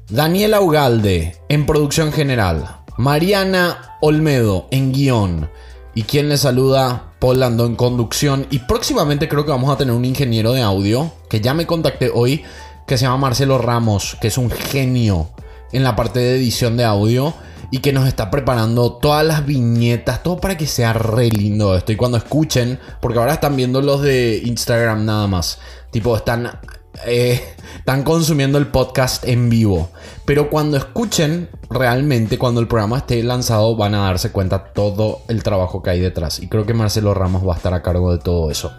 [0.10, 2.85] Daniela Ugalde en producción general.
[2.98, 5.50] Mariana Olmedo en guion.
[5.94, 8.48] Y quien le saluda, Polando en conducción.
[8.52, 12.12] Y próximamente creo que vamos a tener un ingeniero de audio que ya me contacté
[12.14, 12.44] hoy,
[12.86, 15.30] que se llama Marcelo Ramos, que es un genio
[15.72, 17.34] en la parte de edición de audio
[17.72, 21.92] y que nos está preparando todas las viñetas, todo para que sea re lindo esto.
[21.92, 25.60] Y cuando escuchen, porque ahora están viendo los de Instagram nada más,
[25.92, 26.60] tipo están
[27.06, 27.42] eh,
[27.78, 29.90] están consumiendo el podcast en vivo.
[30.26, 35.44] Pero cuando escuchen realmente, cuando el programa esté lanzado, van a darse cuenta todo el
[35.44, 36.40] trabajo que hay detrás.
[36.40, 38.74] Y creo que Marcelo Ramos va a estar a cargo de todo eso.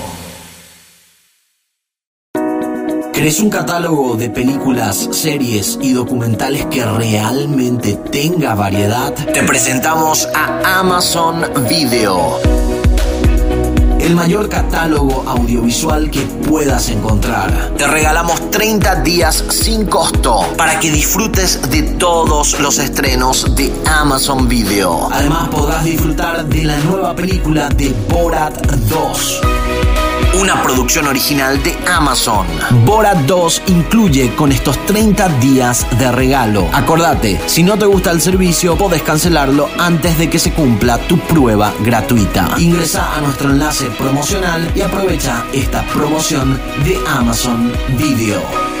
[3.21, 9.13] ¿Querés un catálogo de películas, series y documentales que realmente tenga variedad?
[9.13, 12.39] Te presentamos a Amazon Video.
[13.99, 17.75] El mayor catálogo audiovisual que puedas encontrar.
[17.77, 24.47] Te regalamos 30 días sin costo para que disfrutes de todos los estrenos de Amazon
[24.47, 25.09] Video.
[25.11, 29.41] Además podrás disfrutar de la nueva película de Borat 2
[30.39, 32.47] una producción original de Amazon.
[32.85, 36.69] Borat 2 incluye con estos 30 días de regalo.
[36.73, 41.17] Acordate, si no te gusta el servicio, podés cancelarlo antes de que se cumpla tu
[41.19, 42.55] prueba gratuita.
[42.57, 48.80] Ingresa a nuestro enlace promocional y aprovecha esta promoción de Amazon Video.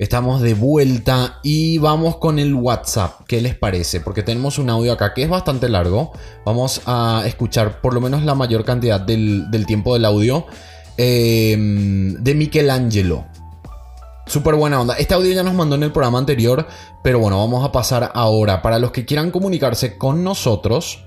[0.00, 3.20] Estamos de vuelta y vamos con el WhatsApp.
[3.28, 4.00] ¿Qué les parece?
[4.00, 6.12] Porque tenemos un audio acá que es bastante largo.
[6.46, 10.46] Vamos a escuchar por lo menos la mayor cantidad del, tiempo del audio
[10.96, 13.26] em, de Michelangelo.
[14.24, 14.94] Súper buena onda.
[14.94, 16.66] Este audio ya nos mandó en el programa anterior,
[17.04, 18.62] pero bueno, vamos a pasar ahora.
[18.62, 21.04] Para los que quieran comunicarse con nosotros,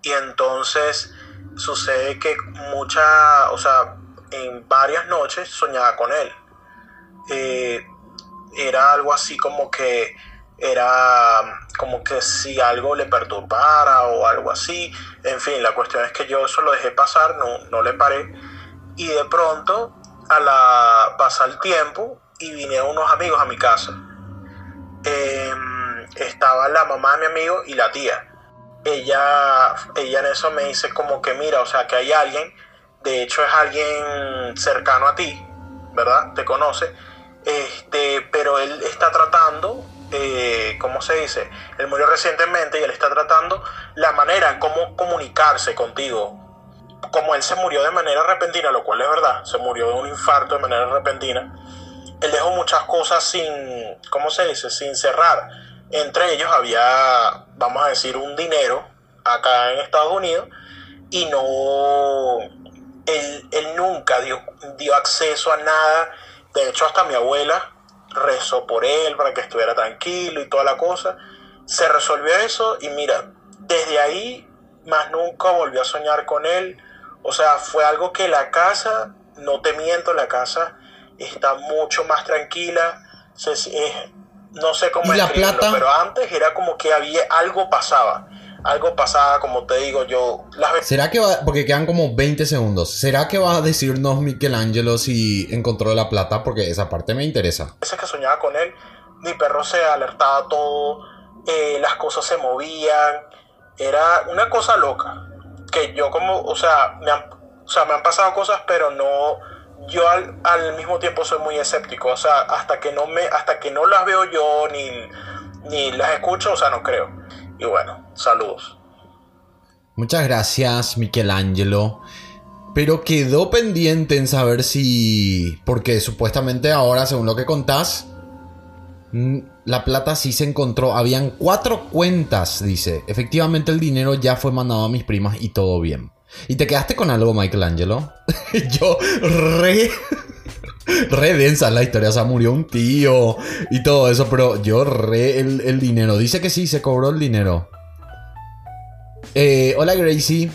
[0.02, 1.14] Y entonces
[1.56, 2.36] sucede que
[2.74, 3.96] mucha, o sea,
[4.32, 6.32] en varias noches soñaba con él.
[7.30, 7.88] Eh,
[8.58, 10.16] era algo así como que
[10.62, 14.94] era como que si algo le perturbara o algo así.
[15.24, 18.32] En fin, la cuestión es que yo eso lo dejé pasar, no, no le paré.
[18.96, 19.96] Y de pronto,
[20.30, 23.92] a la pasa el tiempo y vinieron unos amigos a mi casa.
[25.04, 28.28] Em, estaba la mamá de mi amigo y la tía.
[28.84, 32.54] Ella, ella en eso me dice como que mira, o sea, que hay alguien,
[33.04, 35.44] de hecho es alguien cercano a ti,
[35.94, 36.34] ¿verdad?
[36.34, 36.96] Te conoce,
[37.46, 41.50] este, pero él está tratando eh, ¿cómo se dice?
[41.78, 43.64] Él murió recientemente y él está tratando
[43.96, 46.38] la manera en cómo comunicarse contigo.
[47.12, 50.08] Como él se murió de manera repentina, lo cual es verdad, se murió de un
[50.08, 51.54] infarto de manera repentina,
[52.22, 54.70] él dejó muchas cosas sin, ¿cómo se dice?
[54.70, 55.50] Sin cerrar.
[55.90, 58.88] Entre ellos había, vamos a decir, un dinero
[59.26, 60.48] acá en Estados Unidos
[61.10, 62.40] y no,
[63.06, 64.42] él, él nunca dio,
[64.78, 66.12] dio acceso a nada.
[66.54, 67.71] De hecho, hasta mi abuela,
[68.14, 71.18] rezó por él para que estuviera tranquilo y toda la cosa.
[71.66, 74.48] Se resolvió eso y mira, desde ahí
[74.86, 76.78] más nunca volvió a soñar con él.
[77.24, 80.78] O sea, fue algo que la casa, no te miento, la casa
[81.18, 83.02] está mucho más tranquila.
[84.52, 85.22] no sé cómo ¿Y
[85.72, 88.28] pero antes era como que había algo pasaba
[88.64, 90.46] algo pasaba, como te digo, yo...
[90.58, 90.86] Las...
[90.86, 95.48] ¿Será que va, porque quedan como 20 segundos, ¿será que va a decirnos Michelangelo si
[95.54, 96.44] encontró la plata?
[96.44, 97.76] Porque esa parte me interesa.
[97.80, 98.74] Veces que soñaba con él,
[99.20, 101.06] mi perro se alertaba todo,
[101.48, 103.16] eh, las cosas se movían,
[103.78, 105.28] era una cosa loca,
[105.72, 107.30] que yo como, o sea, me han,
[107.66, 109.40] o sea, me han pasado cosas, pero no,
[109.88, 113.60] yo al, al, mismo tiempo soy muy escéptico, o sea, hasta que no me, hasta
[113.60, 115.10] que no las veo yo ni,
[115.70, 117.21] ni las escucho, o sea, no creo.
[117.62, 118.76] Y bueno, saludos.
[119.96, 122.02] Muchas gracias, Michelangelo.
[122.74, 125.60] Pero quedó pendiente en saber si.
[125.64, 128.08] Porque supuestamente ahora, según lo que contás,
[129.12, 130.96] la plata sí se encontró.
[130.96, 133.04] Habían cuatro cuentas, dice.
[133.08, 136.12] Efectivamente, el dinero ya fue mandado a mis primas y todo bien.
[136.48, 138.12] ¿Y te quedaste con algo, Michelangelo?
[138.72, 139.92] Yo re.
[140.86, 142.10] Re densa la historia.
[142.10, 143.38] O sea, murió un tío
[143.70, 146.18] y todo eso, pero yo re el, dinero.
[146.18, 147.70] Dice que sí, se cobró el dinero.
[149.36, 150.52] Eh, hola Gracie.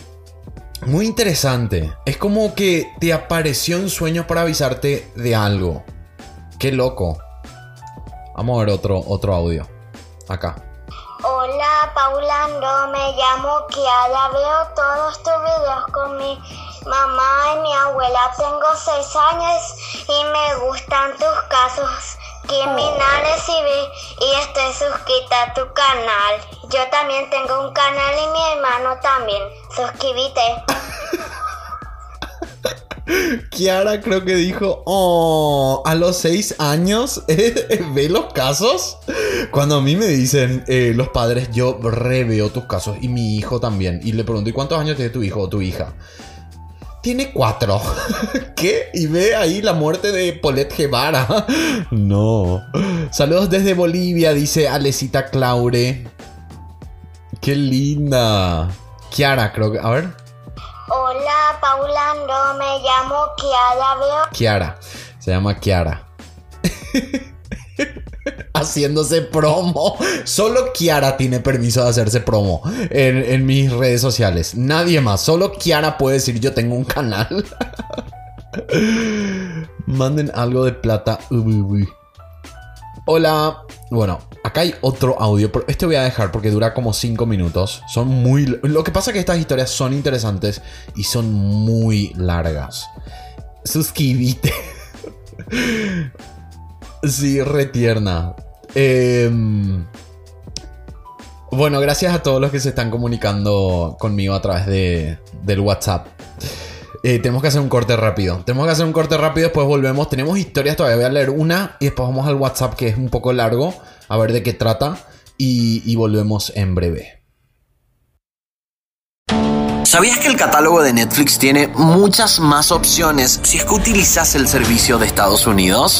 [0.85, 1.91] Muy interesante.
[2.05, 5.83] Es como que te apareció en sueños para avisarte de algo.
[6.59, 7.17] Qué loco.
[8.35, 9.67] Vamos a ver otro, otro audio.
[10.29, 10.55] Acá.
[11.23, 14.29] Hola Paula, no me llamo Kiara.
[14.29, 16.39] Veo todos tus videos con mi
[16.87, 18.31] mamá y mi abuela.
[18.37, 19.61] Tengo seis años
[20.07, 26.35] y me gustan tus casos criminales y, y estoy suscrita a tu canal.
[26.69, 29.43] Yo también tengo un canal y mi hermano también.
[29.75, 30.63] Suscríbete.
[33.51, 37.23] Kiara creo que dijo, oh, a los seis años,
[37.93, 38.97] ¿ve los casos?
[39.51, 43.59] Cuando a mí me dicen eh, los padres, yo reveo tus casos y mi hijo
[43.59, 44.01] también.
[44.03, 45.93] Y le pregunto, ¿y cuántos años tiene tu hijo o tu hija?
[47.07, 47.81] Tiene cuatro.
[48.57, 48.89] ¿Qué?
[48.93, 51.25] Y ve ahí la muerte de Polet Guevara.
[51.89, 52.61] No.
[53.11, 56.05] Saludos desde Bolivia, dice Alecita Claure.
[57.39, 58.67] Qué linda.
[59.09, 59.79] Kiara, creo que.
[59.79, 60.09] A ver.
[60.89, 64.29] Hola, Paula, no me llamo Kiara, veo.
[64.33, 64.77] Kiara.
[65.17, 66.09] Se llama Kiara.
[68.59, 69.97] haciéndose promo.
[70.23, 74.55] Solo Kiara tiene permiso de hacerse promo en, mis redes sociales.
[74.55, 75.21] Nadie más.
[75.21, 77.45] Solo Kiara puede decir yo tengo un canal.
[79.85, 81.19] Manden algo de plata.
[83.05, 83.63] Hola.
[83.89, 85.49] Bueno, acá hay otro audio.
[85.67, 87.81] Este voy a dejar porque dura como 5 minutos.
[87.87, 88.59] Son muy...
[88.63, 90.61] Lo que pasa es que estas historias son interesantes
[90.95, 92.87] y son muy largas.
[93.63, 94.53] Suscríbete.
[97.03, 98.35] Sí, retierna.
[98.79, 99.87] Em,
[101.49, 106.05] bueno, gracias a todos los que se están comunicando conmigo a través de, del WhatsApp.
[107.01, 108.43] Eh, tenemos que hacer un corte rápido.
[108.45, 110.11] Tenemos que hacer un corte rápido, después volvemos.
[110.11, 113.09] Tenemos historias, todavía voy a leer una y después vamos al WhatsApp que es un
[113.09, 113.73] poco largo,
[114.09, 114.99] a ver de qué trata
[115.39, 117.23] y, y volvemos en breve.
[119.85, 124.47] ¿Sabías que el catálogo de Netflix tiene muchas más opciones si es que utilizas el
[124.47, 125.99] servicio de Estados Unidos?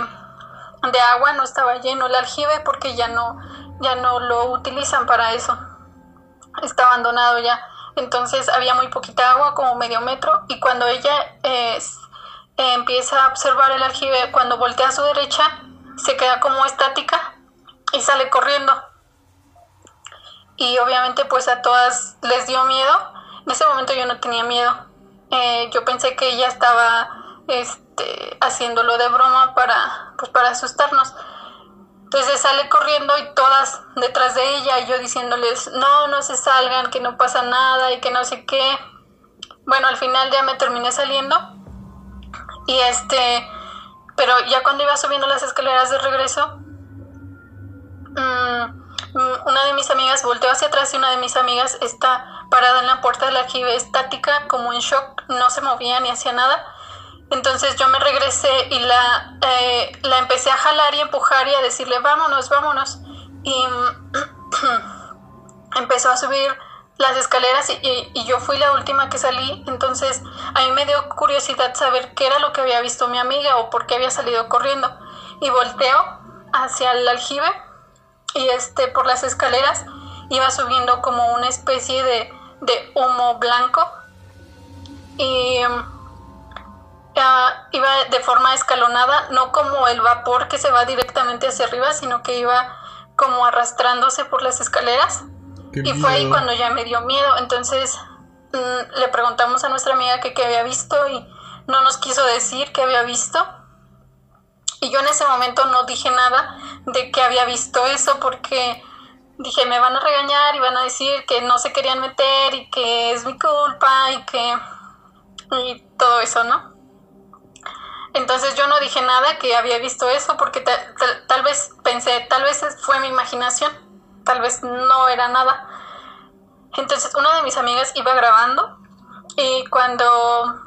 [1.14, 3.38] agua, no estaba lleno el aljibe porque ya no,
[3.80, 5.56] ya no lo utilizan para eso.
[6.62, 7.66] Está abandonado ya.
[7.96, 11.78] Entonces había muy poquita agua, como medio metro, y cuando ella eh,
[12.56, 15.42] empieza a observar el aljibe, cuando voltea a su derecha,
[15.96, 17.34] se queda como estática
[17.92, 18.72] y sale corriendo
[20.62, 23.12] y obviamente pues a todas les dio miedo.
[23.44, 24.72] En ese momento yo no tenía miedo.
[25.30, 27.08] Eh, yo pensé que ella estaba
[27.48, 31.14] este, haciéndolo de broma para, pues, para asustarnos.
[32.04, 36.90] Entonces sale corriendo y todas detrás de ella y yo diciéndoles, no, no se salgan,
[36.90, 38.78] que no pasa nada y que no sé qué.
[39.66, 41.36] Bueno, al final ya me terminé saliendo
[42.66, 43.48] y este,
[44.16, 46.62] pero ya cuando iba subiendo las escaleras de regreso,
[48.14, 48.81] Mm,
[49.14, 52.86] una de mis amigas volteó hacia atrás y una de mis amigas está parada en
[52.86, 56.64] la puerta del aljibe estática, como en shock, no se movía ni hacía nada.
[57.30, 61.60] Entonces yo me regresé y la, eh, la empecé a jalar y empujar y a
[61.62, 62.98] decirle, vámonos, vámonos.
[63.42, 63.64] Y
[65.76, 66.58] empezó a subir
[66.98, 69.64] las escaleras y, y, yo fui la última que salí.
[69.66, 70.22] Entonces
[70.54, 73.70] a mí me dio curiosidad saber qué era lo que había visto mi amiga o
[73.70, 74.94] por qué había salido corriendo.
[75.40, 76.20] Y volteo
[76.52, 77.71] hacia el aljibe
[78.34, 79.84] y este por las escaleras
[80.30, 83.86] iba subiendo como una especie de, de humo blanco
[85.18, 85.58] y
[87.16, 91.92] ah, iba de forma escalonada, no como el vapor que se va directamente hacia arriba,
[91.92, 92.76] sino que iba
[93.16, 95.24] como arrastrándose por las escaleras.
[95.72, 97.36] y fue ahí cuando ya me dio miedo.
[97.38, 97.98] Entonces
[98.52, 101.26] mm, le preguntamos a nuestra amiga que qué había visto y
[101.66, 103.38] no nos quiso decir qué había visto.
[104.82, 108.82] Y yo en ese momento no dije nada de que había visto eso porque
[109.38, 112.68] dije, me van a regañar y van a decir que no se querían meter y
[112.68, 114.58] que es mi culpa y que...
[115.52, 116.72] y todo eso, ¿no?
[118.14, 122.60] Entonces yo no dije nada que había visto eso porque tal, vez pensé, tal vez
[122.80, 123.72] fue mi imaginación,
[124.24, 125.64] tal vez no era nada.
[126.76, 128.78] Entonces una de mis amigas iba grabando
[129.36, 130.60] y cuando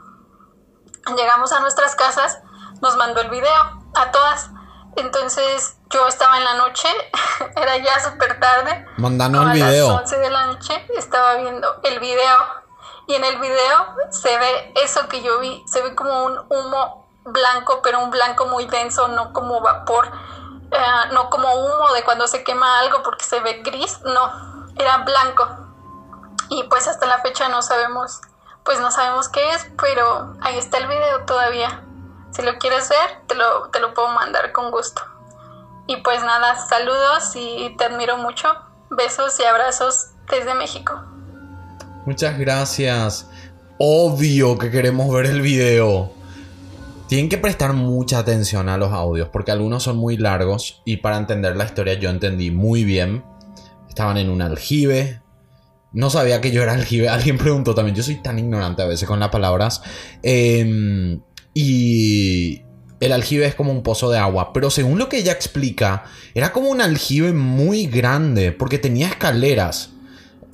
[1.17, 2.39] llegamos a nuestras casas
[2.81, 4.49] nos mandó el video a todas.
[4.95, 6.87] Entonces yo estaba en la noche,
[7.55, 8.85] era ya súper tarde.
[8.97, 9.89] Mandando el video.
[9.89, 12.37] A las 11 de la noche estaba viendo el video
[13.07, 17.07] y en el video se ve eso que yo vi, se ve como un humo
[17.25, 20.11] blanco, pero un blanco muy denso, no como vapor,
[20.71, 24.97] eh, no como humo de cuando se quema algo porque se ve gris, no, era
[24.97, 25.47] blanco.
[26.49, 28.21] Y pues hasta la fecha no sabemos,
[28.63, 31.83] pues no sabemos qué es, pero ahí está el video todavía.
[32.35, 35.01] Si lo quieres ver, te lo, te lo puedo mandar con gusto.
[35.87, 38.47] Y pues nada, saludos y te admiro mucho.
[38.89, 41.01] Besos y abrazos desde México.
[42.05, 43.29] Muchas gracias.
[43.77, 46.11] Obvio que queremos ver el video.
[47.07, 51.17] Tienen que prestar mucha atención a los audios porque algunos son muy largos y para
[51.17, 53.23] entender la historia yo entendí muy bien.
[53.87, 55.21] Estaban en un aljibe.
[55.93, 57.09] No sabía que yo era aljibe.
[57.09, 57.95] Alguien preguntó también.
[57.95, 59.81] Yo soy tan ignorante a veces con las palabras.
[60.23, 61.21] Em,
[61.55, 62.63] y
[62.99, 64.51] el aljibe es como un pozo de agua.
[64.53, 66.03] Pero según lo que ella explica,
[66.35, 69.91] era como un aljibe muy grande porque tenía escaleras.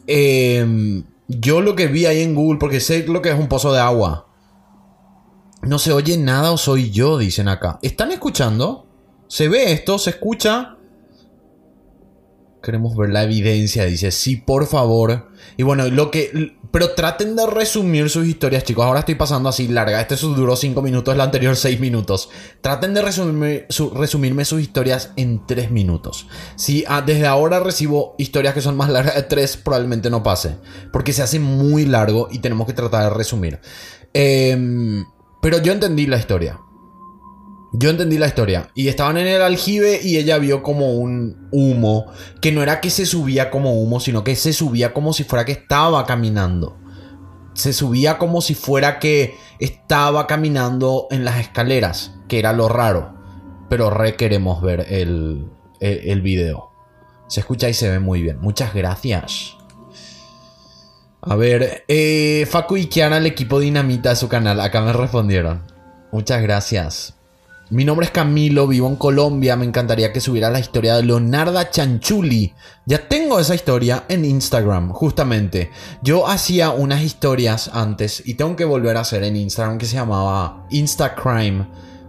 [0.08, 3.74] Em, yo lo que vi ahí en Google, porque sé lo que es un pozo
[3.74, 4.28] de agua.
[5.64, 7.80] No se oye nada o soy yo, dicen acá.
[7.82, 8.88] ¿Están escuchando?
[9.28, 9.98] ¿Se ve esto?
[9.98, 10.78] ¿Se escucha?
[12.62, 14.12] Queremos ver la evidencia, dice.
[14.12, 15.32] Sí, por favor.
[15.58, 16.56] Y bueno, lo que.
[16.72, 18.86] Pero traten de resumir sus historias, chicos.
[18.86, 20.00] Ahora estoy pasando así larga.
[20.00, 22.30] Este duró 5 minutos, el anterior 6 minutos.
[22.62, 26.28] Traten de resumirme, resumirme sus historias en 3 minutos.
[26.56, 30.56] Si ah, desde ahora recibo historias que son más largas de 3, probablemente no pase.
[30.94, 33.60] Porque se hace muy largo y tenemos que tratar de resumir.
[34.14, 35.04] Eh.
[35.42, 36.60] Pero yo entendí la historia.
[37.74, 38.70] Yo entendí la historia.
[38.76, 42.12] Y estaban en el aljibe y ella vio como un humo.
[42.42, 45.46] Que no era que se subía como humo, sino que se subía como si fuera
[45.46, 46.78] que estaba caminando.
[47.54, 52.14] Se subía como si fuera que estaba caminando en las escaleras.
[52.28, 53.18] Que era lo raro.
[53.70, 55.48] Pero re queremos ver el,
[55.80, 56.72] el, video.
[57.30, 58.38] Se escucha y se ve muy bien.
[58.42, 59.56] Muchas gracias.
[61.22, 64.60] A ver, eh, Facu y Kiara, el equipo Dinamita de su canal.
[64.60, 65.62] Acá me respondieron.
[66.12, 67.21] Muchas gracias.
[67.72, 69.56] Mi nombre es Camilo, vivo en Colombia.
[69.56, 72.54] Me encantaría que subiera la historia de Leonarda Chanchuli.
[72.86, 75.72] Ya tengo esa historia en Instagram, justamente.
[76.04, 79.96] Yo hacía unas historias antes y tengo que volver a hacer en Instagram que se
[79.96, 81.66] llamaba Instacrime.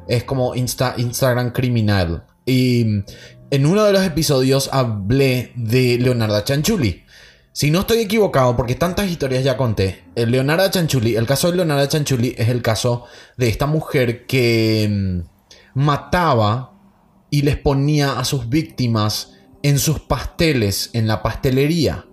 [0.09, 2.25] Es como Insta, Instagram criminal.
[2.45, 3.05] Y
[3.53, 7.05] en uno de los episodios hablé de Leonarda Chanchuli.
[7.53, 11.59] Si no estoy equivocado, porque tantas historias ya conté, el Leonardo Chanchuli, el caso de
[11.59, 13.05] Leonardo Chanchuli es el caso
[13.37, 15.32] de esta mujer que mm,
[15.75, 16.73] mataba
[17.31, 19.33] y les ponía a sus víctimas
[19.63, 22.07] en sus pasteles en la pastelería.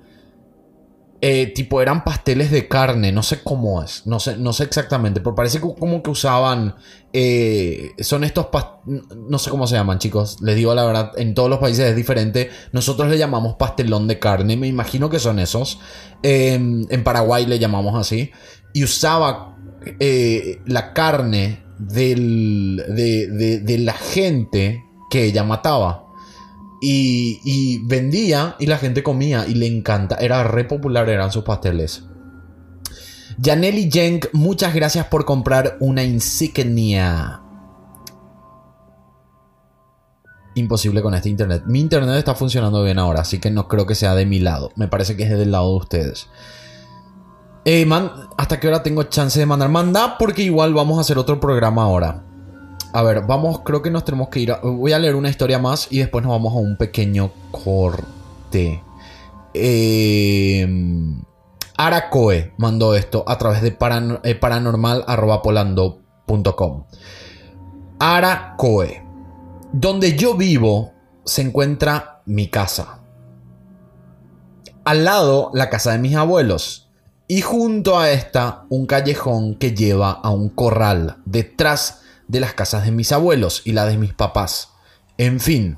[1.21, 5.19] Eh, tipo, eran pasteles de carne, no sé cómo es, no sé, no sé exactamente,
[5.19, 6.75] pero parece como que usaban,
[7.11, 8.47] eh, son estos,
[8.85, 11.95] no sé cómo se llaman chicos, les digo la verdad, en todos los países es
[11.97, 15.81] diferente, nosotros le llamamos pastelón de carne, me imagino que son esos,
[16.23, 18.31] em, en Paraguay le llamamos así,
[18.73, 19.57] y usaba
[19.99, 26.05] eh, la carne del, de la gente que ella mataba.
[26.81, 30.15] Y, vendía y la gente comía y le encanta.
[30.15, 32.03] Era re popular, eran sus pasteles.
[33.41, 37.41] Janelli Jenk, muchas gracias por comprar una insignia.
[40.55, 41.63] Imposible con este internet.
[41.67, 44.71] Mi internet está funcionando bien ahora, así que no creo que sea de mi lado.
[44.75, 46.27] Me parece que es del lado de ustedes.
[47.85, 49.69] Man, ¿hasta qué hora tengo chance de mandar?
[49.69, 52.23] Manda porque igual vamos a hacer otro programa ahora.
[52.93, 54.55] A ver, vamos, creo que nos tenemos que ir.
[54.63, 58.81] voy a leer una historia más y después nos vamos a un pequeño corte.
[59.53, 60.67] Eh,
[61.77, 63.77] Aracoe mandó esto a través de
[64.23, 66.83] eh, paranormal.polando.com.
[67.99, 69.05] Aracoe.
[69.71, 70.93] Donde yo vivo
[71.23, 73.01] se encuentra mi casa.
[74.83, 76.88] Al lado, la casa de mis abuelos.
[77.31, 81.17] Y junto a esta, un callejón que lleva a un corral.
[81.25, 84.69] Detrás de las casas de mis abuelos y la de mis papás.
[85.19, 85.77] En fin,